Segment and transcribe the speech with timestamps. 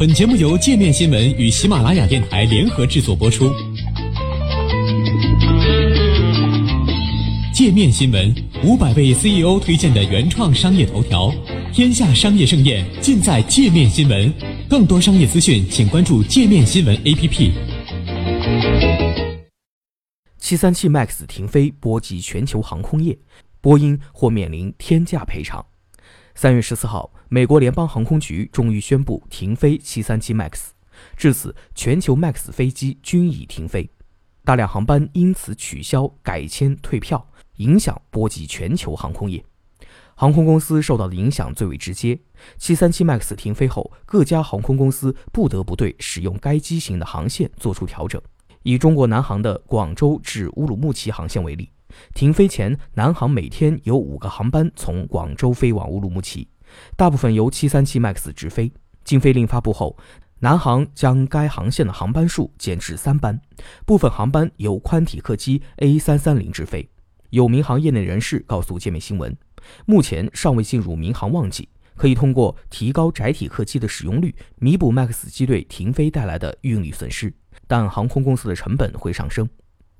[0.00, 3.52] 本节目由界面新闻与喜马拉雅电台联合制作播出。
[7.52, 8.34] 界面新闻
[8.64, 11.30] 五百位 CEO 推荐的原创商业头条，
[11.70, 14.32] 天下商业盛宴尽在界面新闻。
[14.70, 17.52] 更多商业资讯，请关注界面新闻 APP。
[20.38, 23.18] 七三七 MAX 停飞波及全球航空业，
[23.60, 25.62] 波音或面临天价赔偿。
[26.34, 30.68] 三月十四号，美国联邦航空局终于宣布停飞七三七 MAX，
[31.16, 33.90] 至此，全球 MAX 飞机均已停飞，
[34.44, 39.44] 大量航班因此取消、改签、退票，影响波及全球航空业。
[40.14, 42.18] 航空公司受到的影响最为直接。
[42.56, 48.20] 七三七 MAX 停飞后，各家航空公司不得不对使用该机型的航线做出调整。
[48.62, 51.70] 以中国南航的广州至乌鲁木齐航线为例。
[52.14, 56.46] 停飞前，南航每天有五个航班从广州飞往乌鲁木齐，
[56.96, 58.72] 大部分由737 MAX 直飞。
[59.02, 59.96] 禁飞令发布后，
[60.38, 63.40] 南航将该航线的航班数减至三班，
[63.84, 66.88] 部分航班由宽体客机 A330 直飞。
[67.30, 69.36] 有民航业内人士告诉界面新闻，
[69.86, 77.32] 目前尚未进入民航旺季，可以通过提高窄体客机的使用率，弥补 MAX 机队停飞带来的运力损失，
[77.70, 79.48] 但航空公司的成本会上升。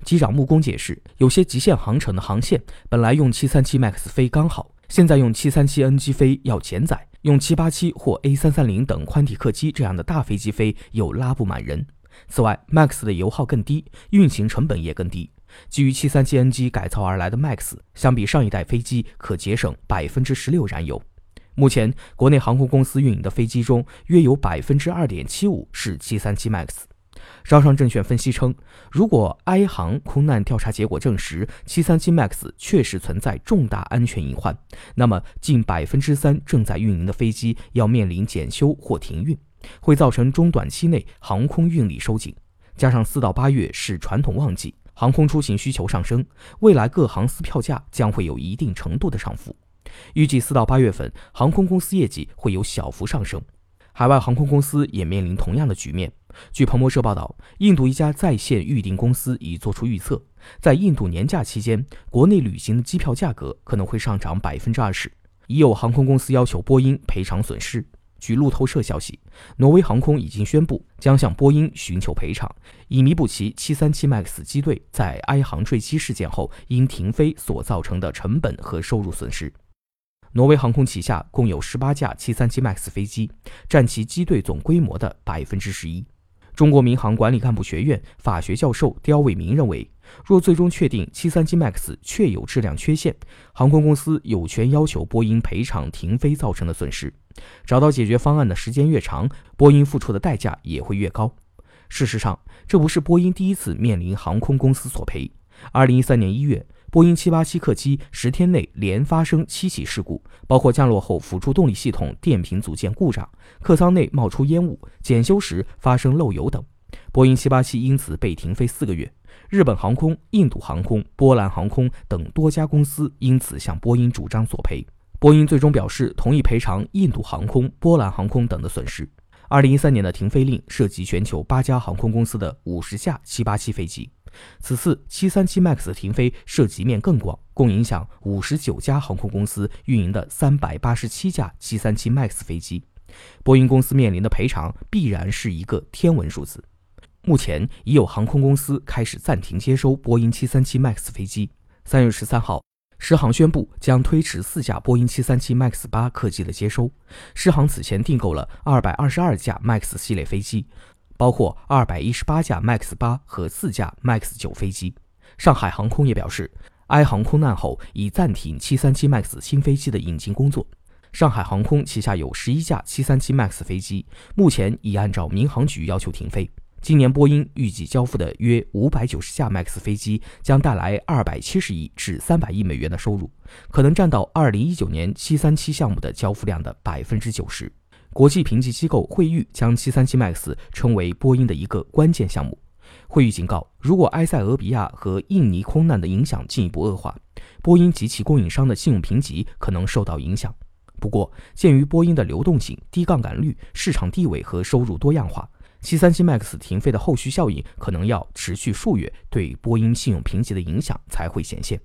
[0.03, 11.87] 机长木工解释，有些极限航程的航线本来用737 MAX 飞刚好，现在用737 NG 飞要减载，用787或 A330 等宽体客机这样的大飞机飞又拉不满人。
[12.27, 15.31] 此外，MAX 的油耗更低，运行成本也更低。
[15.69, 21.01] 基于737 NG 改造而来的 MAX，相比上一代飞机可节省百分之十六燃油。
[21.55, 26.67] 目前，国内航空公司运营的飞机中，约有百分之二点七五是737 MAX。
[27.43, 28.53] 招商证券分析称，
[28.91, 34.57] 如果埃航空难调查结果证实737 MAX 确实存在重大安全隐患，
[34.95, 39.37] 那么近百分之三正在运营的飞机要面临检修或停运，
[39.79, 42.35] 会造成中短期内航空运力收紧。
[42.77, 46.25] 加上四到八月是传统旺季，航空出行需求上升，
[46.61, 49.55] 未来各航司票价将会有一定程度的上浮。
[50.13, 53.41] 预计四到八月份航空公司业绩会有小幅上升，
[53.91, 56.11] 海外航空公司也面临同样的局面。
[56.51, 60.21] 据彭博社报道，印度一家在线预订公司已做出预测，
[60.59, 65.11] 在印度年假期间，国内旅行的机票价格可能会上涨百分之二十。
[65.47, 67.85] 已有航空公司要求波音赔偿损失。
[68.19, 69.19] 据路透社消息，
[69.57, 72.47] 挪威航空已经宣布将向波音寻求赔偿，
[72.87, 79.51] 以弥补其737 MAX 机队在埃航坠机事件后因停飞所造成的成本和收入损失。
[80.33, 83.29] 挪威航空旗下共有十八架737 MAX 飞机，
[83.67, 86.05] 占其机队总规模的百分之十一。
[86.55, 89.89] 中国民航管理干部学院法学教授刁伟民认为，
[90.25, 93.15] 若最终确定737 MAX 确有质量缺陷，
[93.53, 97.13] 航空公司有权要求波音赔偿停飞造成的损失。
[97.65, 101.33] 找到解决方案的时间越长，波音付出的代价也会越高。
[101.89, 105.31] 事实上，这不是波音第一次面临航空公司索赔。
[105.73, 106.65] 2013年1月。
[106.91, 113.27] 波音787客机十天内连发生七起事故，包括降落后辅助动力系统电瓶组件故障、
[113.61, 116.61] 客舱内冒出烟雾、检修时发生漏油等。
[117.13, 119.09] 波音787因此被停飞四个月。
[119.49, 124.85] 日本航空、印度航空、波兰航空等多家公司因此向波音主张索赔。
[125.17, 129.09] 波音最终表示同意赔偿印度航空、波兰航空等的损失。
[129.47, 134.09] 二零一三年的停飞令涉及全球八家航空公司的五十架787飞机。
[134.59, 142.83] 此次737 MAX 停飞涉及面更广，共影响五十九家航空公司运营的三百八十七架737 MAX 飞机。
[143.43, 146.63] 波音公司面临的赔偿必然是一个天文数字。
[147.23, 151.51] 目前已有航空公司开始暂停接收波音737 MAX 飞机。
[151.83, 152.63] 三月十三号，
[152.97, 156.89] 狮航宣布将推迟四架波音737 MAX 八客机的接收。
[157.35, 160.65] 狮航此前订购了二百二十二架 MAX 系列飞机。
[161.21, 164.95] 包括二百一十八架 MAX 八和四架 MAX 九飞机。
[165.37, 166.49] 上海航空也表示，
[166.87, 170.65] 埃航空难后已暂停七三七 MAX 新飞机的引进工作。
[171.13, 176.49] 上海航空旗下有十一架七三七 MAX 飞机，目前已按照民航局要求停飞。
[176.81, 183.29] 今年波音预计交付的约五百九十架 MAX 飞机将带来二百七十亿至三百亿美元的收入，
[183.69, 187.71] 可能占到二零一九年七三七项目的交付量的百分之九十。
[188.13, 192.57] 国际评级机构惠誉将737 MAX 称为波音的一个关键项目。
[193.07, 197.15] 惠誉警告，如果埃塞俄比亚和印尼空难的影响进一步恶化，
[197.61, 200.53] 波音及其供应商的信用评级可能受到影响。
[200.99, 205.49] 不过，鉴于波音的流动性、低杠杆率、市场地位和收入多样化
[205.81, 211.79] ，737 MAX 停飞的后续效应可能要持续数月，对波音信用评级的影响才会显现。